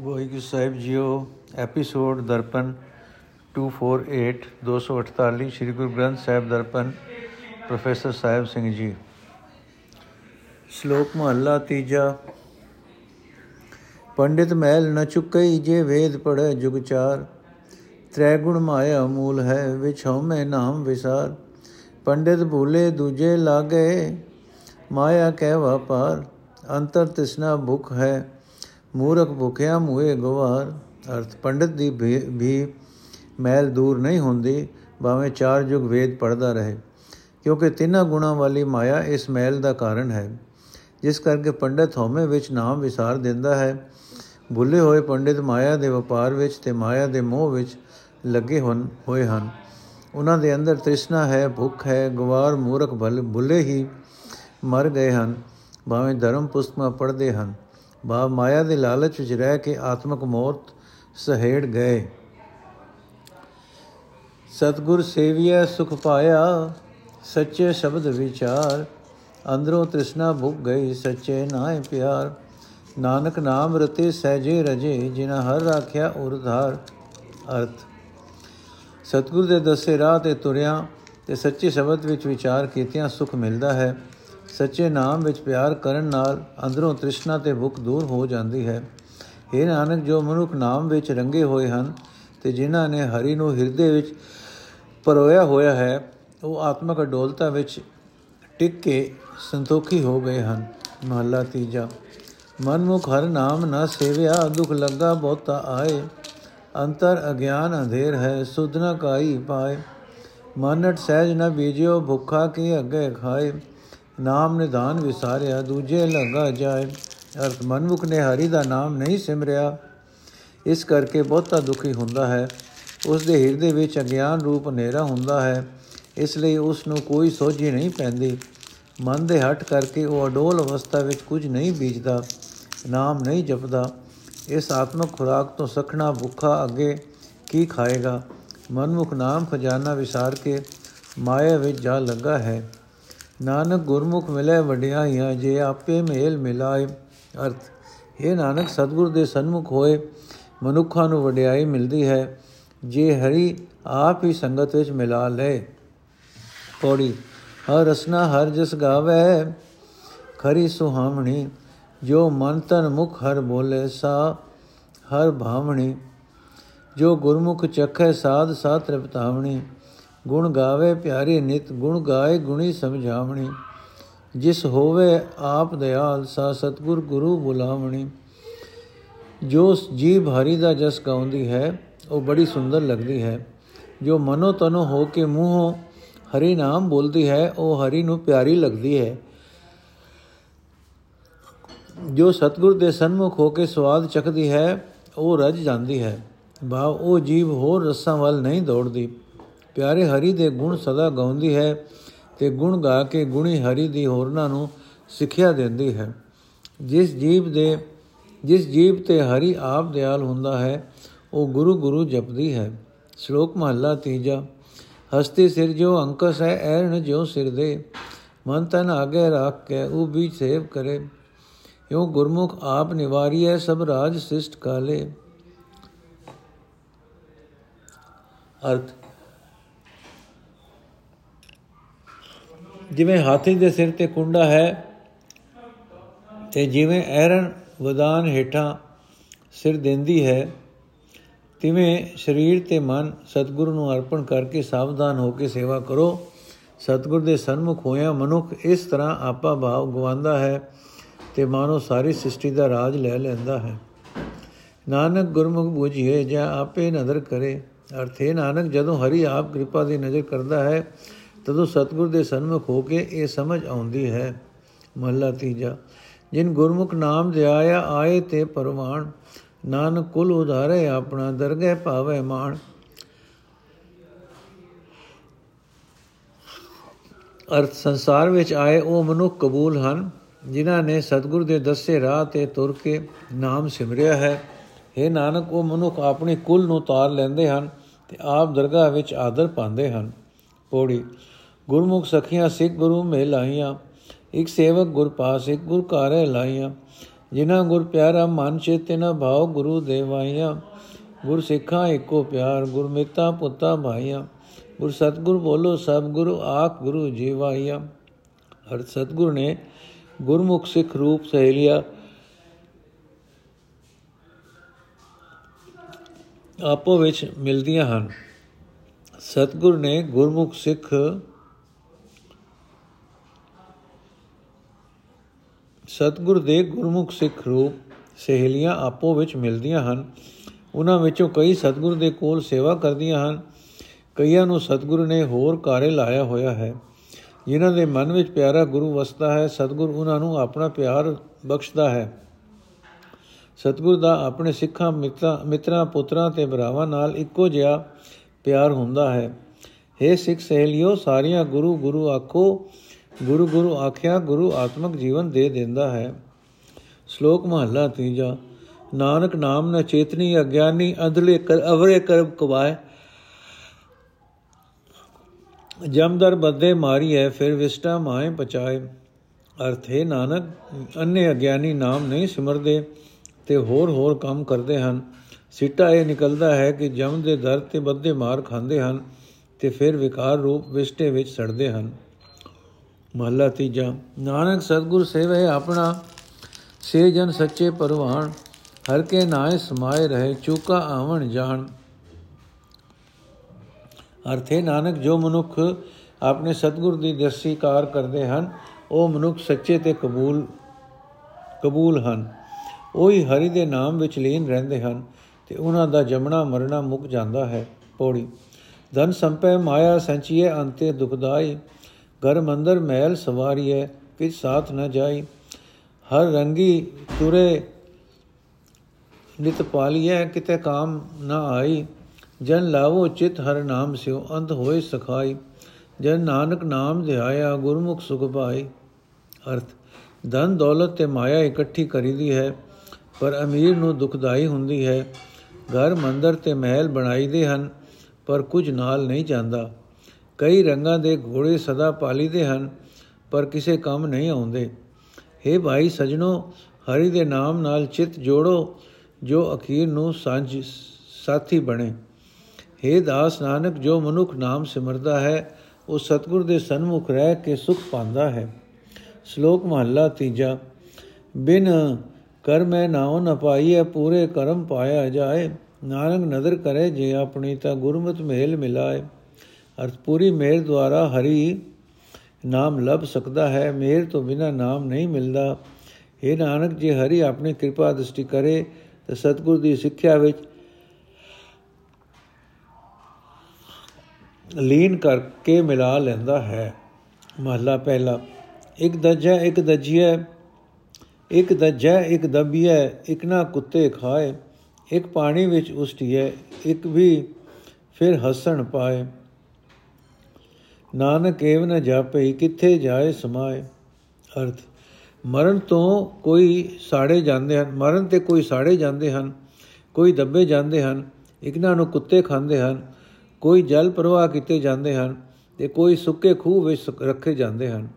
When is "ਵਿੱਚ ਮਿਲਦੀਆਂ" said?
316.98-317.86, 329.14-329.92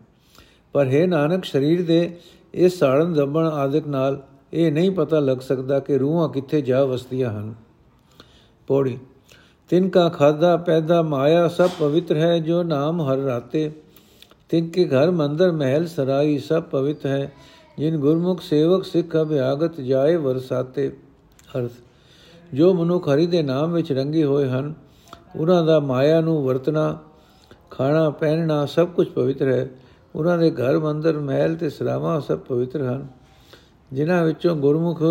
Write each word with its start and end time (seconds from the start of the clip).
ਪਰ 0.72 0.86
ਹੈ 0.86 1.06
ਨਾਨਕ, 1.06 1.44
ਸਰੀਰ 1.44 1.86
ਦੇ 1.86 2.16
ਇਸ 2.54 2.78
ਸਾੜਨ 2.78 3.12
ਦੱਬਣ 3.12 3.46
ਆਦਿਕ 3.46 3.86
ਨਾਲ 3.86 4.22
ਇਹ 4.52 4.72
ਨਹੀਂ 4.72 4.90
ਪਤਾ 4.90 5.20
ਲੱਗ 5.20 5.38
ਸਕਦਾ 5.38 5.80
ਕਿ 5.80 5.98
ਰੂਹਾਂ 5.98 6.28
ਕਿੱਥੇ 6.28 6.60
ਜਾ 6.62 6.84
ਵਸਦੀਆਂ 6.84 7.30
ਹਨ। 7.30 7.54
ਪੌੜੀ 8.66 8.98
ਤਿਨ 9.70 9.88
ਕਾ 9.88 10.08
ਖਾਦਾ 10.08 10.56
ਪੈਦਾ 10.56 11.00
ਮਾਇਆ 11.02 11.46
ਸਭ 11.48 11.70
ਪਵਿੱਤਰ 11.78 12.16
ਹੈ, 12.16 12.38
ਜੋ 12.38 12.62
ਨਾਮ 12.62 13.00
ਹਰ 13.02 13.18
ਰਾਤੇ। 13.18 13.70
ਤਿਨ 14.48 14.68
ਕੇ 14.68 14.84
ਘਰ 14.84 15.10
ਮੰਦਰ 15.10 15.52
ਮਹਿਲ 15.52 15.86
ਸਰਾਈ 15.86 16.38
ਸਭ 16.38 16.62
ਪਵਿੱਤ 16.62 17.06
ਹੈ, 17.06 17.32
ਜਿਨ 17.78 17.96
ਗੁਰਮੁਖ 17.98 18.40
ਸੇਵਕ 18.42 18.84
ਸਿੱਖ 18.84 19.16
ਅਭਿਆਗਤ 19.16 19.80
ਜਾਏ 19.80 20.16
ਵਰਸਾਤੇ। 20.16 20.88
ਅਰਥ, 21.58 21.70
ਜੋ 22.54 22.72
ਮਨੁੱਖ 22.74 23.08
ਹਰੀ 23.08 23.26
ਦੇ 23.26 23.42
ਨਾਮ 23.42 23.72
ਵਿੱਚ 23.72 23.92
ਰੰਗੇ 23.92 24.24
ਹੋਏ 24.24 24.48
ਹਨ 24.48 24.72
ਉਹਨਾਂ 25.36 25.64
ਦਾ 25.64 25.80
ਮਾਇਆ 25.80 26.20
ਨੂੰ 26.20 26.42
ਵਰਤਣਾ, 26.44 26.98
ਖਾਣਾ, 27.70 28.08
ਪਹਿਨਣਾ 28.10 28.64
ਸਭ 28.66 28.88
ਕੁਝ 28.88 29.08
ਪਵਿੱਤਰ 29.08 29.48
ਹੈ। 29.48 29.68
ਉਹਨਾਂ 30.14 30.38
ਦੇ 30.38 30.50
ਘਰ 30.50 30.78
ਮੰਦਰ 30.78 31.18
ਮਹਿਲ 31.18 31.56
ਤੇ 31.56 31.70
ਸਰਾਵਾਂ 31.70 32.20
ਸਭ 32.20 32.38
ਪਵਿੱਤਰ 32.38 32.82
ਹਨ, 32.82 33.06
ਜਿਨ੍ਹਾਂ 33.90 34.24
ਵਿੱਚੋਂ 34.24 34.56
ਗੁਰਮੁਖ 34.56 35.02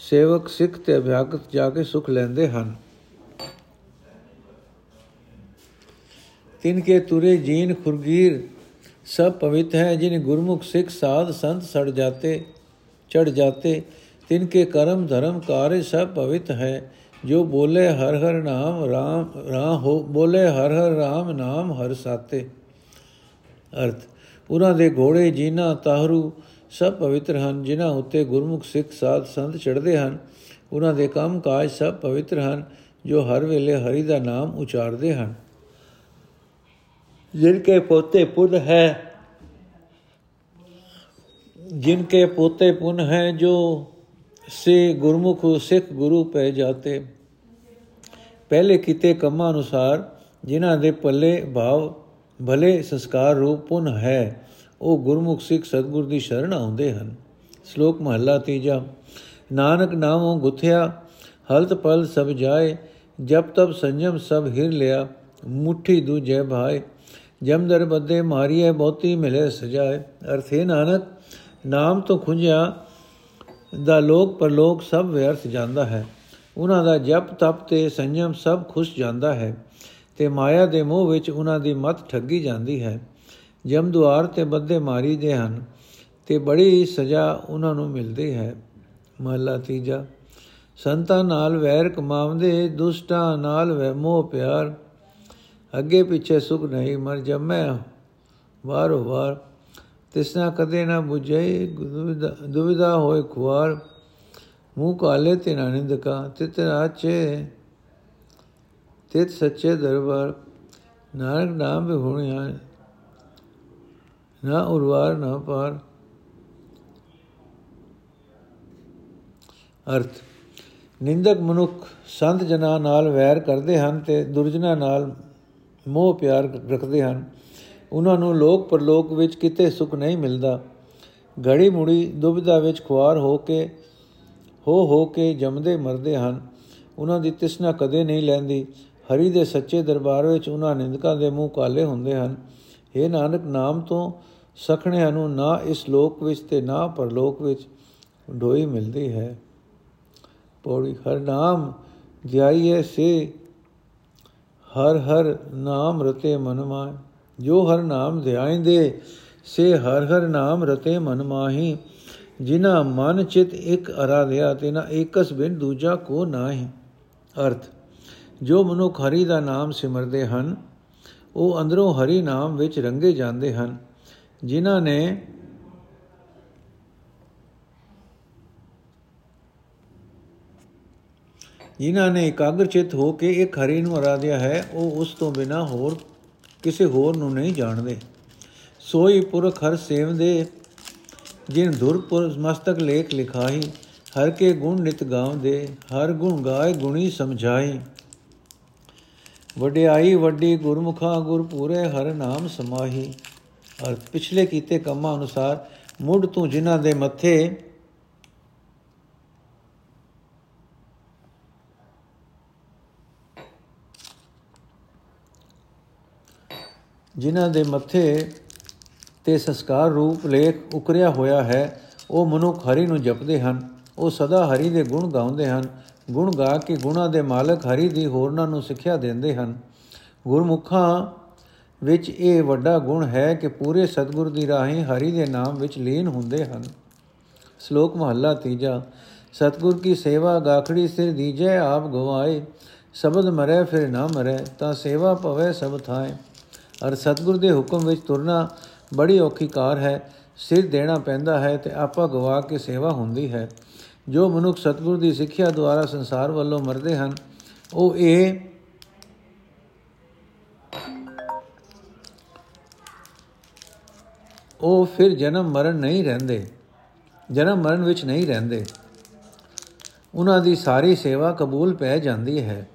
ਸੇਵਕ 0.00 0.48
ਸਿੱਖ 0.48 0.78
ਤੇ 0.78 0.98
ਅਭਿਆਗਤ 0.98 1.50
ਜਾ 1.52 1.70
ਕੇ 1.70 1.84
ਸੁਖ 1.84 2.10
ਲੈਂਦੇ 2.10 2.48
ਹਨ। 2.48 2.74
ਤਿਨ 6.62 6.80
ਕੇ 6.80 7.00
ਤੁਰੇ 7.00 7.36
ਜੀਨ 7.36 7.74
ਖੁਰਗੀਰ, 7.74 8.42
ਸਭ 9.06 9.32
ਪਵਿੱਤ 9.32 9.74
ਹੈ 9.74 9.94
ਜਿਨ 9.94 10.22
ਗੁਰਮੁਖ 10.22 10.62
ਸਿੱਖ 10.62 10.88
ਸਾਧ 10.90 11.30
ਸੰਤ 11.30 11.62
ਸੜ 11.62 11.90
ਜਾਤੇ 11.90 12.40
ਚੜ 13.10 13.28
ਜਾਤੇ। 13.28 13.82
ਤਿਨ 14.28 14.46
ਕੇ 14.46 14.64
ਕਰਮ 14.64 15.06
ਧਰਮ 15.06 15.40
ਕਾਰੇ 15.40 15.82
ਸਭ 15.82 16.08
ਪਵਿੱਤ 16.08 16.50
ਹੈ, 16.50 16.92
ਜੋ 17.24 17.44
ਬੋਲੇ 17.44 17.88
ਹਰ 17.88 18.16
ਹਰ 18.16 18.42
ਨਾਮ 18.42 18.84
ਰਾਮ 18.84 19.30
ਰਾ 19.48 19.76
ਹੋ, 19.76 20.02
ਬੋਲੇ 20.02 20.46
ਹਰ 20.48 20.72
ਹਰ 20.72 20.90
ਰਾਮ 20.90 21.30
ਨਾਮ 21.30 21.72
ਹਰ 21.72 21.94
ਸਾਤੇ। 21.94 22.46
ਅਰਥ 23.84 24.00
ਉਹਨਾਂ 24.50 24.74
ਦੇ 24.74 24.90
ਘੋੜੇ 24.90 25.30
ਜੀਨਾ 25.30 25.74
ਤਾਹਰੂ 25.74 26.32
ਸਭ 26.70 26.92
ਪਵਿੱਤਰ 26.92 27.36
ਹਨ, 27.36 27.62
ਜਿਨ੍ਹਾਂ 27.62 27.90
ਉੱਤੇ 27.90 28.24
ਗੁਰਮੁਖ 28.24 28.64
ਸਿੱਖ 28.64 28.92
ਸਾਧ 28.92 29.24
ਸੰਤ 29.24 29.56
ਚੜ੍ਹਦੇ 29.56 29.96
ਹਨ। 29.96 30.18
ਉਹਨਾਂ 30.72 30.94
ਦੇ 30.94 31.08
ਕੰਮ 31.08 31.40
ਕਾਜ 31.40 31.70
ਸਭ 31.70 31.94
ਪਵਿੱਤਰ 31.94 32.38
ਹਨ, 32.38 32.64
ਜੋ 33.06 33.22
ਹਰ 33.22 33.44
ਵੇਲੇ 33.44 33.74
ਹਰੀ 33.74 34.02
ਦਾ 34.02 34.18
ਨਾਮ 34.18 34.58
ਉਚਾਰਦੇ 34.58 35.14
ਹਨ। 35.14 35.34
ਜਿਨ 37.33 37.59
ਕੇ 37.59 37.79
ਪੋਤੇ 37.79 38.25
ਪੁੱਤ 38.25 38.53
ਹੈ 38.53 39.09
जिन 41.79 42.03
के 42.03 42.25
पोते 42.27 42.71
पुन 42.71 42.99
है 42.99 43.21
जो 43.37 43.51
से 44.47 44.73
गुरमुख 44.93 45.45
सिख 45.63 45.91
गुरु 45.93 46.23
पै 46.33 46.49
जाते 46.51 46.99
ਪਹਿਲੇ 48.51 48.77
ਕੀਤੇ 48.77 49.13
ਕੰਮਾਂ 49.13 49.49
ਅਨੁਸਾਰ 49.51 50.03
ਜਿਨ੍ਹਾਂ 50.45 50.77
ਦੇ 50.77 50.91
ਪੱਲੇ 50.91 51.45
ਭਾਵ 51.55 51.93
ਭਲੇ 52.39 52.81
ਸੰਸਕਾਰ 52.81 53.35
ਰੂਪ 53.35 53.59
ਪੁਨ 53.59 53.87
ਹੈ 53.97 54.47
ਉਹ 54.81 54.97
ਗੁਰਮੁਖ 54.97 55.41
ਸਿੱਖ 55.41 55.65
ਸਤਗੁਰ 55.65 56.05
ਦੀ 56.05 56.19
ਸ਼ਰਨ 56.19 56.53
ਆਉਂਦੇ 56.53 56.91
ਹਨ 56.93 57.15
ਸ਼ਲੋਕ 57.65 58.01
ਮਹੱਲਾ 58.01 58.37
ਤੀਜਾ 58.37 58.81
ਨਾਨਕ 59.53 59.93
ਨਾਮੋਂ 59.93 60.37
ਗੁਥਿਆ 60.39 60.85
ਹਲਤ 61.51 61.73
ਪਲ 61.73 62.05
ਸਭ 62.05 62.27
ਜਾਏ 62.27 62.75
ਜਬ 63.25 63.49
ਤਬ 63.55 63.71
ਸੰਜਮ 63.71 64.17
ਸਭ 64.17 64.47
ਹਿਰ 64.47 64.71
ਲਿਆ 64.71 65.07
ਮੁਠੀ 65.47 65.99
ਦੂਜੇ 66.01 66.41
ਭਾਏ 66.43 66.81
ਜਮਦਰ 67.42 67.84
ਬੱਦੇ 67.84 68.22
ਮਾਰੀਏ 68.22 68.70
ਬਹੁਤੀ 68.70 69.16
ਮਿਲੇ 69.16 69.50
ਸਜਾਏ। 69.50 69.98
ਅਰਥੇ 70.34 70.64
ਨਾਨਕ, 70.64 71.02
ਨਾਮ 71.66 72.00
ਤੋਂ 72.00 72.18
ਖੁੰਝਿਆ 72.18 72.74
ਦਾ 73.84 74.00
ਲੋਕ 74.00 74.38
ਪਰਲੋਕ 74.38 74.82
ਸਭ 74.82 75.06
ਵਿਅਰਥ 75.06 75.46
ਜਾਂਦਾ 75.46 75.84
ਹੈ। 75.84 76.06
ਉਹਨਾਂ 76.56 76.84
ਦਾ 76.84 76.98
ਜਪ 76.98 77.34
ਤਪ 77.34 77.68
ਤੇ 77.68 77.88
ਸੰਜਮ 77.88 78.32
ਸਭ 78.32 78.62
ਖੁਸ਼ 78.68 78.96
ਜਾਂਦਾ 78.96 79.34
ਹੈ 79.34 79.56
ਤੇ 80.18 80.28
ਮਾਇਆ 80.28 80.66
ਦੇ 80.66 80.82
ਮੋਹ 80.82 81.06
ਵਿੱਚ 81.06 81.30
ਉਹਨਾਂ 81.30 81.60
ਦੀ 81.60 81.74
ਮਤ 81.74 82.08
ਠੱਗੀ 82.08 82.40
ਜਾਂਦੀ 82.40 82.82
ਹੈ। 82.82 83.00
ਜਮ 83.66 83.90
ਦੁਆਰ 83.90 84.26
ਤੇ 84.26 84.44
ਬੱਦੇ 84.44 84.78
ਮਾਰੀ 84.78 85.16
ਦੇ 85.16 85.34
ਹਨ 85.34 85.62
ਤੇ 86.26 86.38
ਬੜੀ 86.38 86.86
ਸਜ਼ਾ 86.86 87.42
ਉਹਨਾਂ 87.48 87.74
ਨੂੰ 87.74 87.90
ਮਿਲਦੀ 87.90 88.34
ਹੈ। 88.34 88.54
ਮਹਲਾ 89.20 89.56
ਤੀਜਾ, 89.58 90.04
ਸੰਤਾਂ 90.76 91.24
ਨਾਲ 91.24 91.56
ਵੈਰ 91.56 91.88
ਕਮਾਉਂਦੇ, 91.88 92.68
ਦੁਸ਼ਟਾਂ 92.68 93.38
ਨਾਲ 93.38 93.72
ਵੈ 93.72 93.92
ਮੋਹ 93.92 94.28
ਪਿਆਰ। 94.28 94.74
ਅੱਗੇ 95.72 96.02
ਪਿੱਛੇ 96.02 96.38
ਸੁਖ 96.40 96.62
ਨਹੀਂ, 96.62 96.96
ਮਰ 96.98 97.18
ਜਮੈ 97.18 97.66
ਵਾਰੋ 98.64 99.02
ਵਾਰ। 99.04 99.36
ਤਿਸਨਾ 100.14 100.48
ਕਦੇ 100.50 100.84
ਨਾ 100.86 100.98
부ਝੇ 101.00 101.66
ਦੁਵਿਧਾ 102.48 102.94
ਹੋਏ 102.96 103.22
ਖੁਆਰ। 103.22 103.76
ਮੂੰਹ 104.78 104.96
ਕਾਲੇ 104.96 105.34
ਤੇ 105.36 105.54
ਨਾਨਿੰਦ 105.56 105.94
ਕਾ 105.94 106.16
ਤਿਤ 106.28 106.58
ਰਾਚੇ, 106.60 107.46
ਤਿਤ 109.10 109.30
ਸੱਚੇ 109.30 109.74
ਦਰਬਾਰ। 109.76 110.32
ਨਾਨਕ 111.16 111.50
ਨਾਮ 111.52 111.86
ਬਿਹੁਣਿਆ 111.86 112.48
ਨਾ 114.42 114.62
ਉਰਵਾਰ 114.62 115.16
ਨਾ 115.16 115.36
ਪਾਰ। 115.38 115.78
ਅਰਥ, 119.86 120.20
ਨਿੰਦਕ 121.00 121.40
ਮਨੁੱਖ 121.40 121.86
ਸੰਤ 122.08 122.44
ਜਨਾਂ 122.44 122.78
ਨਾਲ 122.80 123.08
ਵੈਰ 123.08 123.40
ਕਰਦੇ 123.40 123.78
ਹਨ 123.78 124.00
ਤੇ 124.00 124.22
ਦੁਰਜਨਾਂ 124.24 124.76
ਨਾਲ 124.76 125.10
ਮੋਹ 125.88 126.14
ਪਿਆਰ 126.14 126.60
ਰੱਖਦੇ 126.68 127.02
ਹਨ। 127.02 127.24
ਉਹਨਾਂ 127.92 128.18
ਨੂੰ 128.18 128.34
ਲੋਕ 128.34 128.68
ਪਰਲੋਕ 128.68 129.12
ਵਿੱਚ 129.12 129.34
ਕਿਤੇ 129.34 129.70
ਸੁਖ 129.70 129.94
ਨਹੀਂ 129.94 130.16
ਮਿਲਦਾ। 130.16 130.62
ਘੜੀ 131.48 131.70
ਮੁੜੀ 131.70 132.06
ਦੁਬਿਧਾ 132.06 132.58
ਵਿੱਚ 132.58 132.84
ਖੁਆਰ 132.84 133.18
ਹੋ 133.18 133.36
ਕੇ, 133.38 133.70
ਹੋ 134.66 134.86
ਹੋ 134.86 135.06
ਕੇ 135.06 135.34
ਜੰਮਦੇ 135.34 135.76
ਮਰਦੇ 135.76 136.16
ਹਨ। 136.16 136.40
ਉਹਨਾਂ 136.98 137.20
ਦੀ 137.20 137.30
ਤਿਸਨਾ 137.30 137.72
ਕਦੇ 137.72 138.04
ਨਹੀਂ 138.04 138.22
ਲੈਂਦੀ। 138.22 138.66
ਹਰੀ 139.14 139.30
ਦੇ 139.30 139.44
ਸੱਚੇ 139.44 139.82
ਦਰਬਾਰ 139.82 140.26
ਵਿੱਚ 140.26 140.48
ਉਹਨਾਂ 140.48 140.76
ਨਿੰਦਕਾਂ 140.76 141.16
ਦੇ 141.16 141.30
ਮੂੰਹ 141.30 141.48
ਕਾਲੇ 141.48 141.84
ਹੁੰਦੇ 141.84 142.14
ਹਨ। 142.14 142.36
ਇਹ 142.96 143.10
ਨਾਨਕ, 143.10 143.44
ਨਾਮ 143.44 143.80
ਤੋਂ 143.80 144.12
ਸਖਣਿਆਂ 144.56 145.12
ਨੂੰ 145.12 145.30
ਨਾ 145.34 145.60
ਇਸ 145.64 145.88
ਲੋਕ 145.88 146.22
ਵਿੱਚ 146.22 146.40
ਤੇ 146.40 146.60
ਨਾ 146.60 146.86
ਪਰਲੋਕ 146.86 147.42
ਵਿੱਚ 147.42 147.68
ਢੋਈ 148.40 148.66
ਮਿਲਦੀ 148.66 149.12
ਹੈ। 149.12 149.38
ਪੌੜੀ, 150.62 150.94
ਹਰ 150.94 151.20
ਨਾਮ 151.20 151.72
ਧਿਆਈਏ 152.30 152.82
ਸੇ 152.82 153.32
ਹਰ 154.78 154.96
ਹਰ 154.96 155.36
ਨਾਮ 155.54 156.02
ਰਤੇ 156.02 156.36
ਮਨ 156.36 156.64
ਮਾਇ 156.64 156.92
ਜੋ 157.40 157.72
ਹਰ 157.72 157.82
ਨਾਮ 157.82 158.20
ਧਿਆਇਂਦੇ, 158.20 159.00
ਸੇ 159.44 159.78
ਹਰ 159.78 160.04
ਹਰ 160.04 160.28
ਨਾਮ 160.28 160.64
ਰਤੇ 160.64 160.98
ਮਨ 160.98 161.22
ਮਾਹੀ। 161.22 161.76
ਜਿਨਾ 162.42 162.82
ਮਨ 162.82 163.24
ਚਿਤ 163.24 163.54
ਇੱਕ 163.54 163.90
ਅਰਾਧਿਆ 163.90 164.54
ਤੇ 164.54 164.70
ਨਾ 164.70 164.84
ਏਕਸ 164.90 165.32
ਬਿਨ 165.32 165.58
ਦੂਜਾ 165.58 165.96
ਕੋ 165.96 166.24
ਨਾਹੀ। 166.24 166.66
ਅਰਥ, 167.46 167.64
ਜੋ 168.42 168.64
ਮਨੁੱਖ 168.64 169.00
ਹਰੀ 169.00 169.24
ਦਾ 169.24 169.40
ਨਾਮ 169.40 169.70
ਸਿਮਰਦੇ 169.70 170.26
ਹਨ, 170.26 170.56
ਉਹ 171.36 171.60
ਅੰਦਰੋਂ 171.60 171.94
ਹਰੀ 171.94 172.22
ਨਾਮ 172.22 172.56
ਵਿੱਚ 172.56 172.78
ਰੰਗੇ 172.78 173.12
ਜਾਂਦੇ 173.12 173.54
ਹਨ। 173.54 173.76
ਜਿਨ੍ਹਾਂ 174.44 174.80
ਨੇ 174.80 175.26
ਜਿਨ੍ਹਾਂ 181.80 182.10
ਨੇ 182.10 182.26
ਇਕਾਗਰ 182.28 182.66
ਚਿਤ 182.66 182.94
ਹੋ 182.94 183.12
ਕੇ 183.12 183.32
ਇੱਕ 183.32 183.58
ਹਰੀ 183.58 183.80
ਨੂੰ 183.82 183.98
ਅਰਾਧਿਆ 183.98 184.38
ਹੈ, 184.38 184.64
ਉਹ 184.72 184.90
ਉਸ 184.90 185.14
ਤੋਂ 185.14 185.32
ਬਿਨਾ 185.32 185.64
ਹੋਰ 185.66 185.96
ਕਿਸੇ 186.62 186.84
ਹੋਰ 186.84 187.16
ਨੂੰ 187.16 187.32
ਨਹੀਂ 187.34 187.52
ਜਾਣਦੇ। 187.54 187.96
ਸੋਈ 188.80 189.20
ਪੁਰਖ 189.20 189.64
ਹਰ 189.64 189.76
ਸੇਵਦੇ 189.76 190.46
ਜਿਨ 191.48 191.70
ਧੁਰਪੁਰ 191.70 192.38
ਮਸਤਕ 192.38 192.78
ਲੇਖ 192.78 193.14
ਲਿਖਾਈ 193.14 193.60
ਹਰ 194.18 194.30
ਕੇ 194.30 194.52
ਗੁਣ 194.52 194.80
ਨਿਤ 194.80 195.04
ਗਾਉਂਦੇ 195.04 195.68
ਹਰ 195.92 196.12
ਗੁਣ 196.12 196.42
ਗਾਏ 196.42 196.72
ਗੁਣੀ 196.72 197.10
ਸਮਝਾਈ 197.10 197.78
ਵਡਿਆਈ 199.58 200.14
ਵੱਡੀ 200.14 200.56
ਗੁਰਮੁਖਾ 200.56 201.18
ਗੁਰ 201.20 201.42
ਪੂਰੇ 201.42 201.84
ਹਰ 201.84 202.12
ਨਾਮ 202.14 202.48
ਸਮਾਹੀ। 202.48 203.12
ਅਰ 203.88 203.96
ਪਿਛਲੇ 204.12 204.46
ਕੀਤੇ 204.46 204.78
ਕੰਮਾਂ 204.78 205.16
ਅਨੁਸਾਰ 205.16 205.66
ਮੁੱਢ 206.00 206.26
ਤੋਂ 206.26 206.46
ਜਿਨ੍ਹਾਂ 206.46 206.78
ਦੇ 206.78 206.94
ਮੱਥੇ 206.94 207.34
ਜਿਨ੍ਹਾਂ 217.18 217.48
ਦੇ 217.48 217.62
ਮੱਥੇ 217.62 218.30
ਤੇ 219.24 219.38
ਸੰਸਕਾਰ 219.38 219.90
ਰੂਪ 219.90 220.26
ਲੇਖ 220.26 220.74
ਉਕਰਿਆ 220.74 221.10
ਹੋਇਆ 221.10 221.42
ਹੈ, 221.42 221.80
ਉਹ 222.10 222.26
ਮਨੁੱਖ 222.26 222.68
ਹਰੀ 222.68 222.86
ਨੂੰ 222.86 223.02
ਜਪਦੇ 223.02 223.40
ਹਨ। 223.40 223.68
ਉਹ 223.98 224.10
ਸਦਾ 224.10 224.46
ਹਰੀ 224.46 224.70
ਦੇ 224.70 224.84
ਗੁਣ 224.84 225.10
ਗਾਉਂਦੇ 225.10 225.46
ਹਨ। 225.46 225.64
ਗੁਣ 226.10 226.36
ਗਾ 226.36 226.58
ਕੇ 226.58 226.76
ਗੁਣਾ 226.76 227.08
ਦੇ 227.08 227.22
ਮਾਲਕ 227.22 227.66
ਹਰੀ 227.66 227.88
ਦੀ 227.88 228.06
ਹੋਰਨਾਂ 228.06 228.48
ਨੂੰ 228.48 228.62
ਸਿੱਖਿਆ 228.62 228.96
ਦਿੰਦੇ 228.96 229.34
ਹਨ। 229.34 229.58
ਗੁਰਮੁਖਾਂ 230.28 231.06
ਵਿੱਚ 231.84 232.10
ਇਹ 232.10 232.42
ਵੱਡਾ 232.42 232.78
ਗੁਣ 232.78 233.06
ਹੈ 233.06 233.34
ਕਿ 233.34 233.48
ਪੂਰੇ 233.48 233.86
ਸਤਿਗੁਰ 233.86 234.28
ਦੀ 234.28 234.46
ਰਾਹੀਂ 234.46 234.84
ਹਰੀ 234.84 235.12
ਦੇ 235.12 235.26
ਨਾਮ 235.26 235.54
ਵਿੱਚ 235.54 235.78
ਲੀਨ 235.78 236.06
ਹੁੰਦੇ 236.06 236.44
ਹਨ। 236.44 236.64
ਸ਼ਲੋਕ 237.60 237.96
ਮਹੱਲਾ 237.96 238.34
ਤੀਜਾ, 238.34 238.82
ਸਤਿਗੁਰ 239.32 239.78
ਕੀ 239.78 239.94
ਸੇਵਾ 239.94 240.38
ਗਾਖੜੀ 240.38 240.88
ਸਿਰ 240.88 241.12
ਦੀਜੈ 241.12 241.58
ਆਪ 241.58 241.86
ਗਵਾਏ, 241.86 242.42
ਸ਼ਬਦ 242.94 243.26
ਮਰੇ 243.26 243.64
ਫਿਰ 243.64 243.88
ਨਾ 243.88 244.08
ਮਰੇ, 244.14 244.38
ਤਾਂ 244.58 244.72
ਸੇਵਾ 244.72 245.14
ਭਵੇ 245.14 245.52
ਸਭ 245.52 245.78
ਥਾਏ। 245.78 246.10
ਅਰ 246.86 246.94
ਸਤਿਗੁਰ 246.94 247.36
ਦੇ 247.36 247.50
ਹੁਕਮ 247.52 247.86
ਵਿੱਚ 247.86 248.00
ਤੁਰਨਾ 248.00 248.48
ਬੜੀ 248.94 249.18
ਔਖੀ 249.20 249.48
ਕਾਰ 249.48 249.78
ਹੈ, 249.78 250.12
ਸਿਰ 250.36 250.66
ਦੇਣਾ 250.66 250.98
ਪੈਂਦਾ 250.98 251.38
ਹੈ 251.40 251.56
ਤੇ 251.56 251.70
ਆਪਾ 251.70 252.06
ਗਵਾ 252.06 252.40
ਕੇ 252.40 252.58
ਸੇਵਾ 252.58 252.90
ਹੁੰਦੀ 252.90 253.32
ਹੈ। 253.32 253.48
ਜੋ 254.08 254.28
ਮਨੁੱਖ 254.28 254.58
ਸਤਿਗੁਰ 254.58 254.96
ਦੀ 254.96 255.12
ਸਿੱਖਿਆ 255.12 255.50
ਦੁਆਰਾ 255.50 255.86
ਸੰਸਾਰ 255.86 256.30
ਵੱਲੋਂ 256.30 256.58
ਮਰਦੇ 256.58 256.96
ਹਨ, 256.96 257.14
ਉਹ 257.74 257.96
ਇਹ 257.96 258.40
ਉਹ 264.60 264.86
ਫਿਰ 264.96 265.14
ਜਨਮ 265.14 265.50
ਮਰਨ 265.50 265.76
ਨਹੀਂ 265.76 266.04
ਰਹਿੰਦੇ, 266.04 266.46
ਜਨਮ 267.30 267.62
ਮਰਨ 267.62 267.84
ਵਿੱਚ 267.84 268.04
ਨਹੀਂ 268.04 268.26
ਰਹਿੰਦੇ। 268.26 268.64
ਉਹਨਾਂ 270.14 270.40
ਦੀ 270.40 270.54
ਸਾਰੀ 270.54 270.96
ਸੇਵਾ 270.96 271.32
ਕਬੂਲ 271.32 271.74
ਪੈ 271.76 271.98
ਜਾਂਦੀ 271.98 272.40
ਹੈ। 272.44 272.68